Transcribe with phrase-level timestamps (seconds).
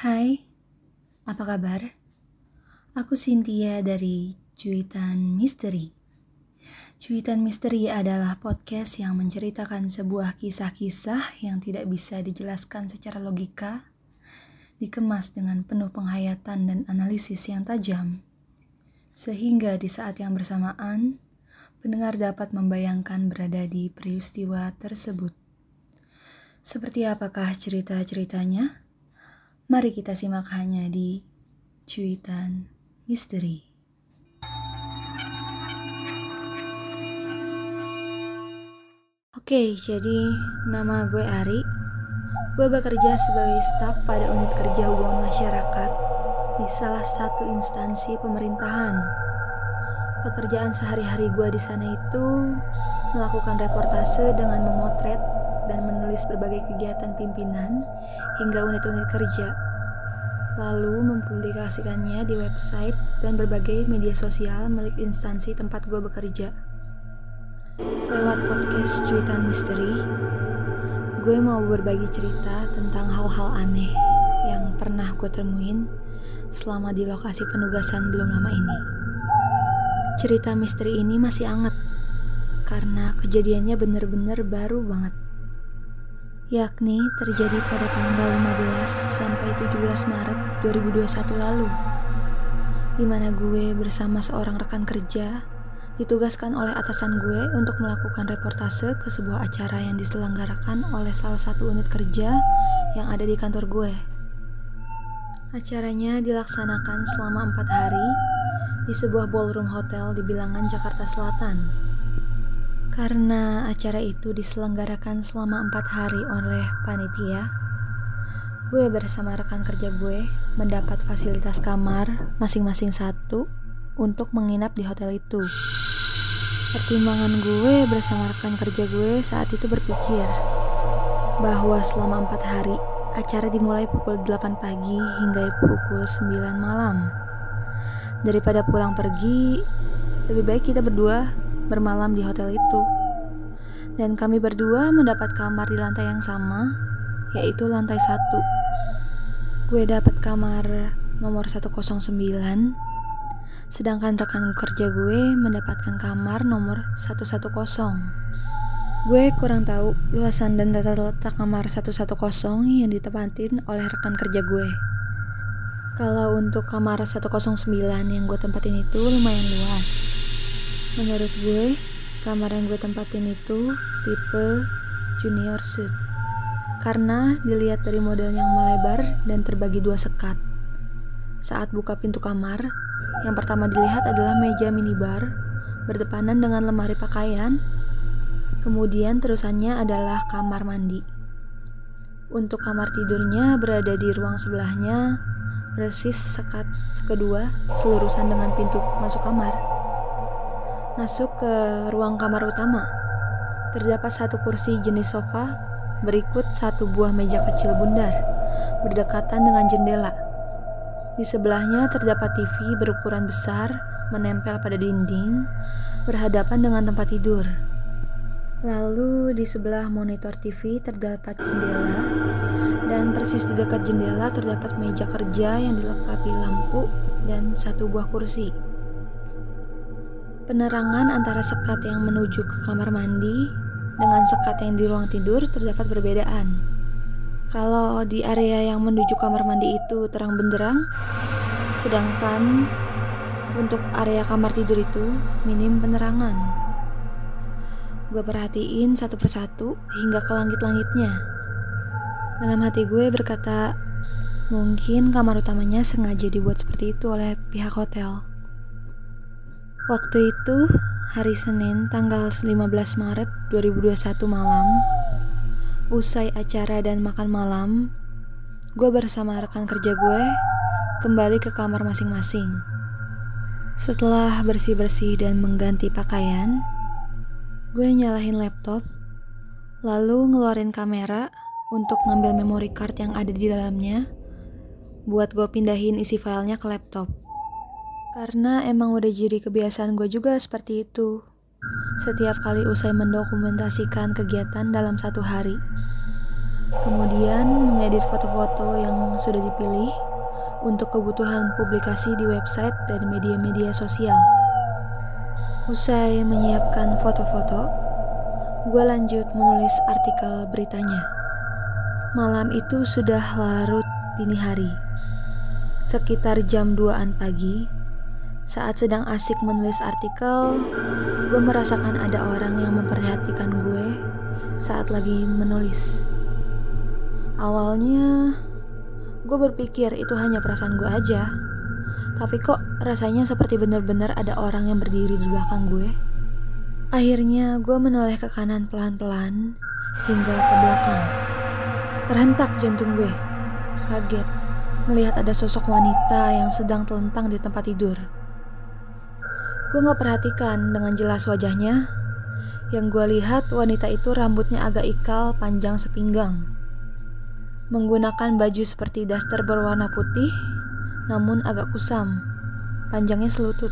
[0.00, 0.48] Hai,
[1.28, 1.92] apa kabar?
[2.96, 5.92] Aku Cynthia dari Cuitan Misteri.
[6.96, 13.92] Cuitan Misteri adalah podcast yang menceritakan sebuah kisah-kisah yang tidak bisa dijelaskan secara logika,
[14.80, 18.24] dikemas dengan penuh penghayatan dan analisis yang tajam,
[19.12, 21.20] sehingga di saat yang bersamaan,
[21.84, 25.36] pendengar dapat membayangkan berada di peristiwa tersebut.
[26.64, 28.88] Seperti apakah cerita-ceritanya?
[29.70, 31.22] Mari kita simak hanya di
[31.86, 32.66] Cuitan
[33.06, 33.62] Misteri.
[39.30, 40.20] Oke, jadi
[40.66, 41.62] nama gue Ari.
[42.58, 45.90] Gue bekerja sebagai staf pada unit kerja hubungan masyarakat
[46.58, 48.98] di salah satu instansi pemerintahan.
[50.26, 52.58] Pekerjaan sehari-hari gue di sana itu
[53.14, 55.39] melakukan reportase dengan memotret
[55.70, 57.86] dan menulis berbagai kegiatan pimpinan
[58.42, 59.54] hingga unit-unit kerja,
[60.58, 66.50] lalu mempublikasikannya di website dan berbagai media sosial milik instansi tempat gue bekerja.
[68.10, 69.94] Lewat podcast Cuitan Misteri,
[71.22, 73.94] gue mau berbagi cerita tentang hal-hal aneh
[74.50, 75.86] yang pernah gue temuin
[76.50, 78.78] selama di lokasi penugasan belum lama ini.
[80.18, 81.72] Cerita misteri ini masih anget
[82.66, 85.19] karena kejadiannya bener-bener baru banget.
[86.50, 91.70] Yakni terjadi pada tanggal 15 sampai 17 Maret 2021 lalu.
[92.98, 95.46] Di mana gue bersama seorang rekan kerja
[96.02, 101.70] ditugaskan oleh atasan gue untuk melakukan reportase ke sebuah acara yang diselenggarakan oleh salah satu
[101.70, 102.34] unit kerja
[102.98, 103.94] yang ada di kantor gue.
[105.54, 108.08] Acaranya dilaksanakan selama empat hari
[108.90, 111.89] di sebuah ballroom hotel di bilangan Jakarta Selatan.
[112.90, 117.46] Karena acara itu diselenggarakan selama empat hari oleh panitia,
[118.74, 120.26] gue bersama rekan kerja gue
[120.58, 123.46] mendapat fasilitas kamar masing-masing satu
[123.94, 125.38] untuk menginap di hotel itu.
[126.74, 130.26] Pertimbangan gue bersama rekan kerja gue saat itu berpikir
[131.38, 132.74] bahwa selama empat hari
[133.14, 137.06] acara dimulai pukul 8 pagi hingga pukul 9 malam.
[138.26, 139.62] Daripada pulang pergi,
[140.26, 142.80] lebih baik kita berdua bermalam di hotel itu.
[143.94, 146.74] Dan kami berdua mendapat kamar di lantai yang sama,
[147.38, 148.42] yaitu lantai satu.
[149.70, 151.70] Gue dapat kamar nomor 109,
[153.70, 157.38] sedangkan rekan kerja gue mendapatkan kamar nomor 110.
[159.06, 162.04] Gue kurang tahu luasan dan tata letak kamar 110
[162.66, 164.68] yang ditempatin oleh rekan kerja gue.
[165.96, 167.46] Kalau untuk kamar 109
[168.10, 170.09] yang gue tempatin itu lumayan luas.
[170.98, 171.78] Menurut gue,
[172.26, 173.70] kamar yang gue tempatin itu
[174.02, 174.46] tipe
[175.22, 175.94] junior suite.
[176.82, 180.34] Karena dilihat dari model yang melebar dan terbagi dua sekat.
[181.38, 182.74] Saat buka pintu kamar,
[183.22, 185.30] yang pertama dilihat adalah meja minibar
[185.86, 187.62] berdepanan dengan lemari pakaian.
[188.66, 191.06] Kemudian terusannya adalah kamar mandi.
[192.34, 195.22] Untuk kamar tidurnya berada di ruang sebelahnya
[195.78, 196.66] persis sekat
[197.06, 197.46] kedua
[197.78, 199.69] selurusan dengan pintu masuk kamar.
[201.00, 201.52] Masuk ke
[201.96, 202.84] ruang kamar utama.
[203.72, 205.56] Terdapat satu kursi jenis sofa,
[206.04, 208.12] berikut satu buah meja kecil bundar,
[208.84, 210.12] berdekatan dengan jendela.
[211.16, 213.80] Di sebelahnya terdapat TV berukuran besar,
[214.12, 215.48] menempel pada dinding,
[216.04, 217.48] berhadapan dengan tempat tidur.
[218.60, 222.04] Lalu di sebelah monitor TV terdapat jendela
[222.92, 226.92] dan persis di dekat jendela terdapat meja kerja yang dilengkapi lampu
[227.24, 228.69] dan satu buah kursi.
[230.50, 233.46] Penerangan antara sekat yang menuju ke kamar mandi
[233.94, 236.58] dengan sekat yang di ruang tidur terdapat perbedaan.
[237.54, 240.90] Kalau di area yang menuju kamar mandi itu terang benderang,
[241.78, 242.66] sedangkan
[243.62, 245.14] untuk area kamar tidur itu
[245.46, 246.34] minim penerangan.
[248.10, 251.14] Gue perhatiin satu persatu hingga ke langit-langitnya.
[252.42, 253.78] Dalam hati gue berkata,
[254.50, 258.29] mungkin kamar utamanya sengaja dibuat seperti itu oleh pihak hotel.
[259.90, 260.70] Waktu itu,
[261.18, 262.46] hari Senin tanggal 15
[262.94, 264.66] Maret 2021 malam,
[265.90, 267.90] usai acara dan makan malam,
[268.78, 270.22] gue bersama rekan kerja gue
[271.02, 272.46] kembali ke kamar masing-masing.
[273.74, 276.62] Setelah bersih-bersih dan mengganti pakaian,
[277.74, 278.86] Gue nyalahin laptop,
[279.82, 281.34] lalu ngeluarin kamera
[281.74, 284.06] untuk ngambil memory card yang ada di dalamnya,
[285.10, 287.10] buat gue pindahin isi filenya ke laptop.
[288.10, 291.22] Karena emang udah jadi kebiasaan gue juga seperti itu.
[292.02, 295.54] Setiap kali usai mendokumentasikan kegiatan dalam satu hari.
[296.82, 299.94] Kemudian mengedit foto-foto yang sudah dipilih
[300.66, 304.18] untuk kebutuhan publikasi di website dan media-media sosial.
[305.70, 307.70] Usai menyiapkan foto-foto,
[308.74, 311.06] gue lanjut menulis artikel beritanya.
[312.18, 313.86] Malam itu sudah larut
[314.18, 314.74] dini hari.
[315.86, 317.79] Sekitar jam 2an pagi,
[318.50, 320.58] saat sedang asik menulis artikel,
[321.30, 323.94] gue merasakan ada orang yang memperhatikan gue
[324.58, 326.10] saat lagi menulis.
[327.38, 328.34] Awalnya,
[329.22, 331.30] gue berpikir itu hanya perasaan gue aja.
[332.18, 335.86] Tapi kok rasanya seperti benar-benar ada orang yang berdiri di belakang gue.
[336.90, 339.54] Akhirnya gue menoleh ke kanan pelan-pelan
[340.10, 341.02] hingga ke belakang.
[342.10, 343.14] Terhentak jantung gue.
[343.86, 344.26] Kaget
[344.90, 348.19] melihat ada sosok wanita yang sedang telentang di tempat tidur.
[349.70, 351.86] Gue gak perhatikan dengan jelas wajahnya.
[352.74, 356.42] Yang gue lihat wanita itu rambutnya agak ikal panjang sepinggang.
[357.70, 360.34] Menggunakan baju seperti daster berwarna putih,
[361.06, 362.18] namun agak kusam.
[362.90, 363.70] Panjangnya selutut.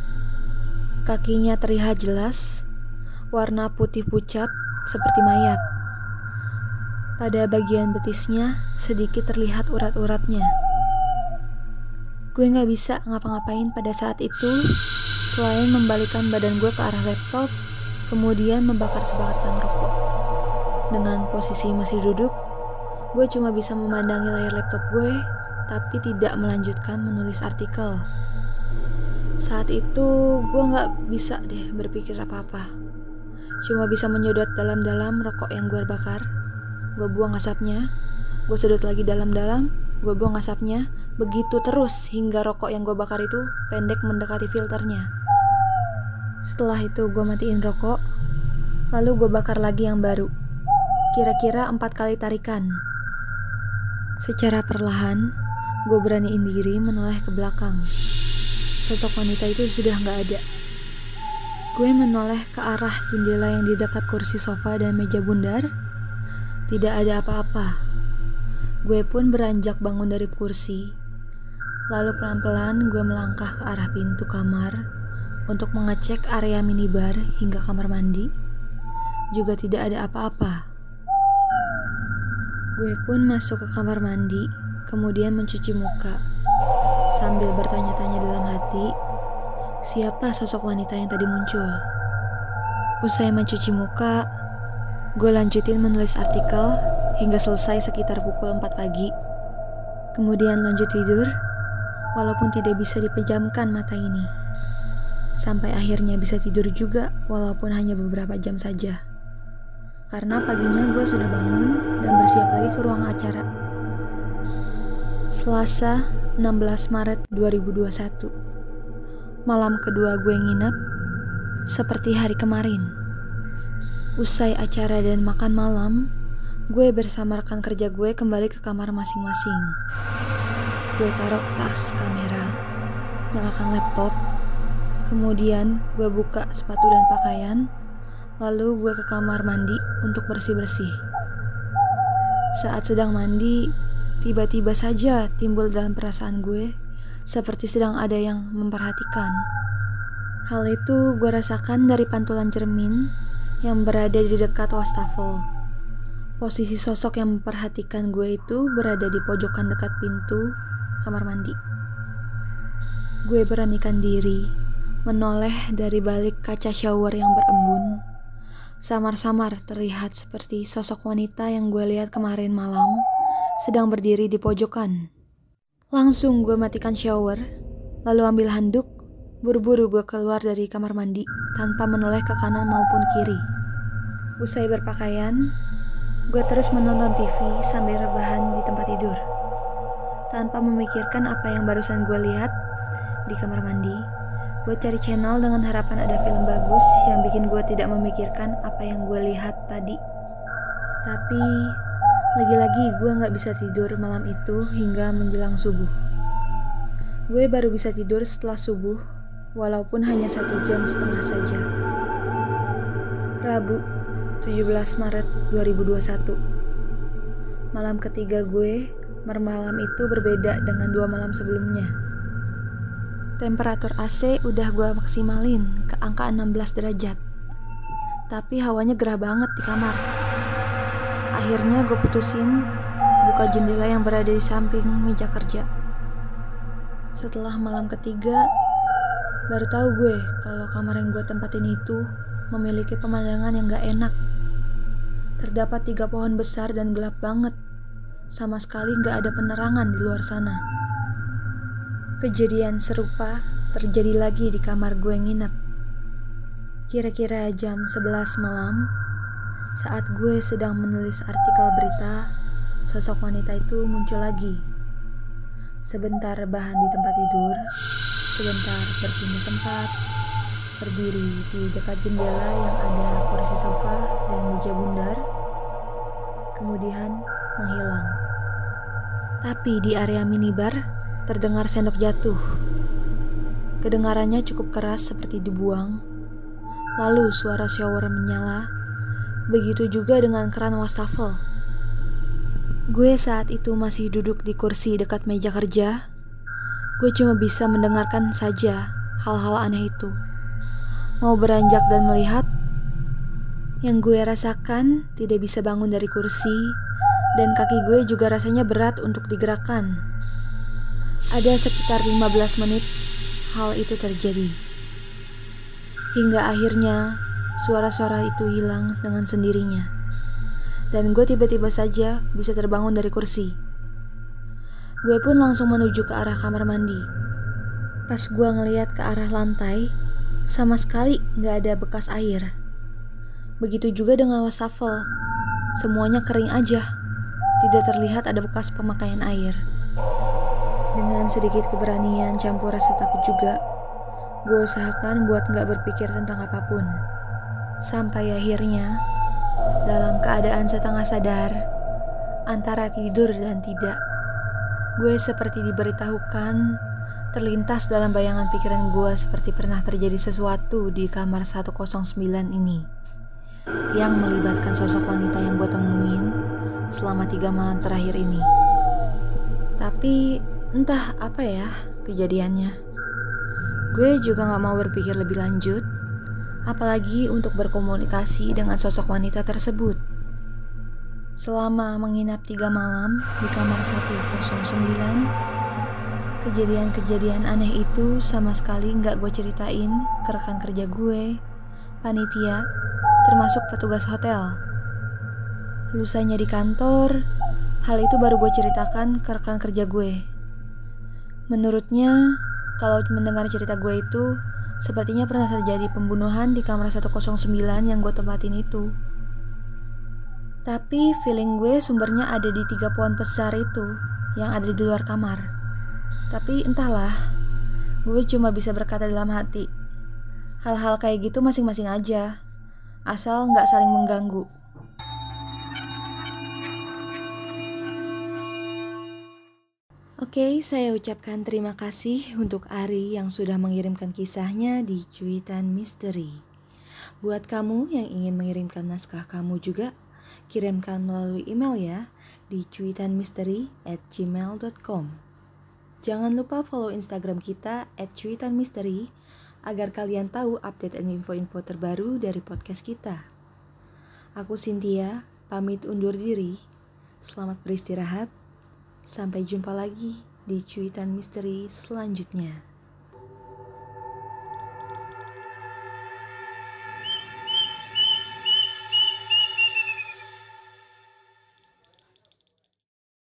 [1.03, 2.62] Kakinya terlihat jelas,
[3.35, 4.47] warna putih pucat
[4.87, 5.59] seperti mayat.
[7.19, 10.47] Pada bagian betisnya sedikit terlihat urat-uratnya.
[12.39, 14.53] Gue gak bisa ngapa-ngapain pada saat itu
[15.38, 17.46] Selain membalikan badan gue ke arah laptop,
[18.11, 19.94] kemudian membakar sebatang rokok.
[20.90, 22.35] Dengan posisi masih duduk,
[23.14, 25.14] gue cuma bisa memandangi layar laptop gue,
[25.70, 28.02] tapi tidak melanjutkan menulis artikel.
[29.38, 32.75] Saat itu gue gak bisa deh berpikir apa-apa.
[33.62, 36.19] Cuma bisa menyodot dalam-dalam rokok yang gue bakar.
[36.99, 37.87] Gue buang asapnya,
[38.50, 39.70] gue sedot lagi dalam-dalam,
[40.02, 43.38] gue buang asapnya, begitu terus hingga rokok yang gue bakar itu
[43.70, 45.18] pendek mendekati filternya.
[46.38, 47.99] Setelah itu gue matiin rokok,
[48.94, 50.31] lalu gue bakar lagi yang baru.
[51.19, 52.70] Kira-kira empat kali tarikan.
[54.23, 55.35] Secara perlahan,
[55.90, 57.82] gue beraniin diri menoleh ke belakang.
[58.87, 60.40] Sosok wanita itu sudah nggak ada.
[61.75, 65.67] Gue menoleh ke arah jendela yang di dekat kursi sofa dan meja bundar.
[66.70, 67.82] Tidak ada apa-apa.
[68.87, 70.94] Gue pun beranjak bangun dari kursi.
[71.91, 74.98] Lalu pelan-pelan gue melangkah ke arah pintu kamar
[75.49, 78.29] untuk mengecek area minibar hingga kamar mandi,
[79.33, 80.69] juga tidak ada apa-apa.
[82.77, 84.47] Gue pun masuk ke kamar mandi,
[84.85, 86.21] kemudian mencuci muka,
[87.17, 88.93] sambil bertanya-tanya dalam hati,
[89.81, 91.67] siapa sosok wanita yang tadi muncul.
[93.01, 94.29] Usai mencuci muka,
[95.17, 96.77] gue lanjutin menulis artikel
[97.19, 99.09] hingga selesai sekitar pukul 4 pagi.
[100.12, 101.27] Kemudian lanjut tidur,
[102.15, 104.48] walaupun tidak bisa dipejamkan mata ini
[105.37, 109.03] sampai akhirnya bisa tidur juga walaupun hanya beberapa jam saja.
[110.09, 113.45] Karena paginya gue sudah bangun dan bersiap lagi ke ruang acara.
[115.29, 116.09] Selasa
[116.41, 118.33] 16 Maret 2021
[119.45, 120.75] Malam kedua gue nginep
[121.69, 122.89] seperti hari kemarin.
[124.17, 125.93] Usai acara dan makan malam,
[126.73, 129.63] gue bersama rekan kerja gue kembali ke kamar masing-masing.
[130.97, 132.45] Gue taruh tas kamera,
[133.37, 134.13] nyalakan laptop,
[135.08, 137.58] Kemudian gue buka sepatu dan pakaian,
[138.44, 139.72] lalu gue ke kamar mandi
[140.05, 140.93] untuk bersih-bersih.
[142.60, 143.72] Saat sedang mandi,
[144.20, 146.77] tiba-tiba saja timbul dalam perasaan gue
[147.24, 149.32] seperti sedang ada yang memperhatikan.
[150.48, 153.08] Hal itu gue rasakan dari pantulan cermin
[153.65, 155.41] yang berada di dekat wastafel.
[156.36, 160.53] Posisi sosok yang memperhatikan gue itu berada di pojokan dekat pintu
[161.05, 161.53] kamar mandi.
[163.29, 164.57] Gue beranikan diri
[165.08, 168.05] menoleh dari balik kaca shower yang berembun.
[168.77, 172.93] Samar-samar terlihat seperti sosok wanita yang gue lihat kemarin malam
[173.65, 175.08] sedang berdiri di pojokan.
[175.88, 177.41] Langsung gue matikan shower,
[178.05, 178.84] lalu ambil handuk,
[179.41, 181.24] buru-buru gue keluar dari kamar mandi
[181.56, 183.38] tanpa menoleh ke kanan maupun kiri.
[184.44, 185.48] Usai berpakaian,
[186.29, 189.17] gue terus menonton TV sambil rebahan di tempat tidur.
[190.29, 192.53] Tanpa memikirkan apa yang barusan gue lihat
[193.24, 194.18] di kamar mandi,
[194.69, 199.08] Gue cari channel dengan harapan ada film bagus yang bikin gue tidak memikirkan apa yang
[199.08, 199.96] gue lihat tadi.
[201.08, 201.41] Tapi
[202.37, 205.89] lagi-lagi gue gak bisa tidur malam itu hingga menjelang subuh.
[207.32, 209.01] Gue baru bisa tidur setelah subuh,
[209.56, 211.65] walaupun hanya satu jam setengah saja.
[213.41, 213.81] Rabu,
[214.44, 214.69] 17
[215.01, 217.72] Maret 2021.
[217.72, 218.93] Malam ketiga gue,
[219.25, 222.07] malam itu berbeda dengan dua malam sebelumnya.
[223.39, 227.15] Temperatur AC udah gue maksimalin ke angka 16 derajat.
[228.27, 229.95] Tapi hawanya gerah banget di kamar.
[231.39, 232.67] Akhirnya gue putusin
[232.99, 235.63] membuka jendela yang berada di samping meja kerja.
[237.15, 238.43] Setelah malam ketiga,
[239.47, 242.11] baru tahu gue kalau kamar yang gue tempatin itu
[242.51, 244.13] memiliki pemandangan yang gak enak.
[245.39, 247.55] Terdapat tiga pohon besar dan gelap banget.
[248.27, 250.59] Sama sekali gak ada penerangan di luar sana.
[252.19, 255.55] Kejadian serupa terjadi lagi di kamar gue nginep.
[256.91, 258.91] Kira-kira jam 11 malam,
[259.79, 262.27] saat gue sedang menulis artikel berita,
[262.82, 264.58] sosok wanita itu muncul lagi.
[265.79, 267.55] Sebentar bahan di tempat tidur,
[268.34, 269.89] sebentar berpindah tempat,
[270.82, 275.17] berdiri di dekat jendela yang ada kursi sofa dan meja bundar,
[276.58, 277.15] kemudian
[277.63, 278.10] menghilang.
[279.39, 280.97] Tapi di area minibar
[281.29, 282.41] terdengar sendok jatuh.
[283.85, 286.01] Kedengarannya cukup keras seperti dibuang.
[286.97, 288.73] Lalu suara shower menyala.
[289.53, 291.37] Begitu juga dengan keran wastafel.
[292.89, 296.08] Gue saat itu masih duduk di kursi dekat meja kerja.
[296.97, 298.89] Gue cuma bisa mendengarkan saja
[299.20, 300.08] hal-hal aneh itu.
[301.20, 302.49] Mau beranjak dan melihat,
[303.85, 306.73] yang gue rasakan tidak bisa bangun dari kursi,
[307.37, 310.07] dan kaki gue juga rasanya berat untuk digerakkan.
[311.29, 312.81] Ada sekitar 15 menit
[313.53, 314.48] hal itu terjadi.
[316.17, 317.20] Hingga akhirnya
[317.69, 319.91] suara-suara itu hilang dengan sendirinya.
[320.89, 323.53] Dan gue tiba-tiba saja bisa terbangun dari kursi.
[325.05, 326.96] Gue pun langsung menuju ke arah kamar mandi.
[328.08, 329.93] Pas gue ngeliat ke arah lantai,
[330.48, 332.56] sama sekali gak ada bekas air.
[333.60, 335.05] Begitu juga dengan wastafel.
[335.84, 336.81] Semuanya kering aja.
[337.60, 339.68] Tidak terlihat ada bekas pemakaian air.
[340.98, 343.62] Dengan sedikit keberanian campur rasa takut juga,
[344.43, 346.82] gue usahakan buat gak berpikir tentang apa pun.
[347.78, 348.98] Sampai akhirnya,
[349.86, 351.55] dalam keadaan setengah sadar,
[352.50, 353.94] antara tidur dan tidak,
[354.98, 356.74] gue seperti diberitahukan
[357.31, 362.19] terlintas dalam bayangan pikiran gue seperti pernah terjadi sesuatu di kamar 109
[362.50, 362.82] ini
[363.94, 366.34] yang melibatkan sosok wanita yang gue temuin
[366.90, 368.43] selama tiga malam terakhir ini.
[369.78, 370.40] Tapi
[370.77, 371.65] entah apa ya
[372.05, 372.77] kejadiannya.
[373.96, 375.81] Gue juga gak mau berpikir lebih lanjut,
[376.69, 379.96] apalagi untuk berkomunikasi dengan sosok wanita tersebut.
[381.32, 389.89] Selama menginap tiga malam di kamar 109, kejadian-kejadian aneh itu sama sekali gak gue ceritain
[390.29, 391.41] ke rekan kerja gue,
[392.05, 392.69] panitia,
[393.25, 394.53] termasuk petugas hotel.
[395.96, 397.25] Lusanya di kantor,
[397.89, 400.37] hal itu baru gue ceritakan ke rekan kerja gue.
[401.48, 402.36] Menurutnya,
[402.76, 404.36] kalau mendengar cerita gue itu,
[404.84, 407.48] sepertinya pernah terjadi pembunuhan di kamar 109
[407.88, 408.93] yang gue tempatin itu.
[410.69, 413.96] Tapi feeling gue sumbernya ada di tiga pohon besar itu
[414.36, 415.40] yang ada di luar kamar.
[416.28, 417.17] Tapi entahlah,
[418.05, 419.64] gue cuma bisa berkata dalam hati,
[420.69, 422.44] hal-hal kayak gitu masing-masing aja
[423.08, 424.44] asal nggak saling mengganggu.
[430.19, 436.43] Oke, saya ucapkan terima kasih untuk Ari yang sudah mengirimkan kisahnya di cuitan misteri.
[437.22, 439.94] Buat kamu yang ingin mengirimkan naskah kamu juga,
[440.51, 442.01] kirimkan melalui email ya
[442.51, 445.15] di cuitanmisteri at gmail.com.
[446.03, 449.15] Jangan lupa follow Instagram kita at cuitanmisteri
[449.63, 453.22] agar kalian tahu update dan info-info terbaru dari podcast kita.
[454.34, 456.58] Aku Cynthia, pamit undur diri.
[457.22, 458.38] Selamat beristirahat.
[459.08, 462.68] Sampai jumpa lagi di cuitan misteri selanjutnya.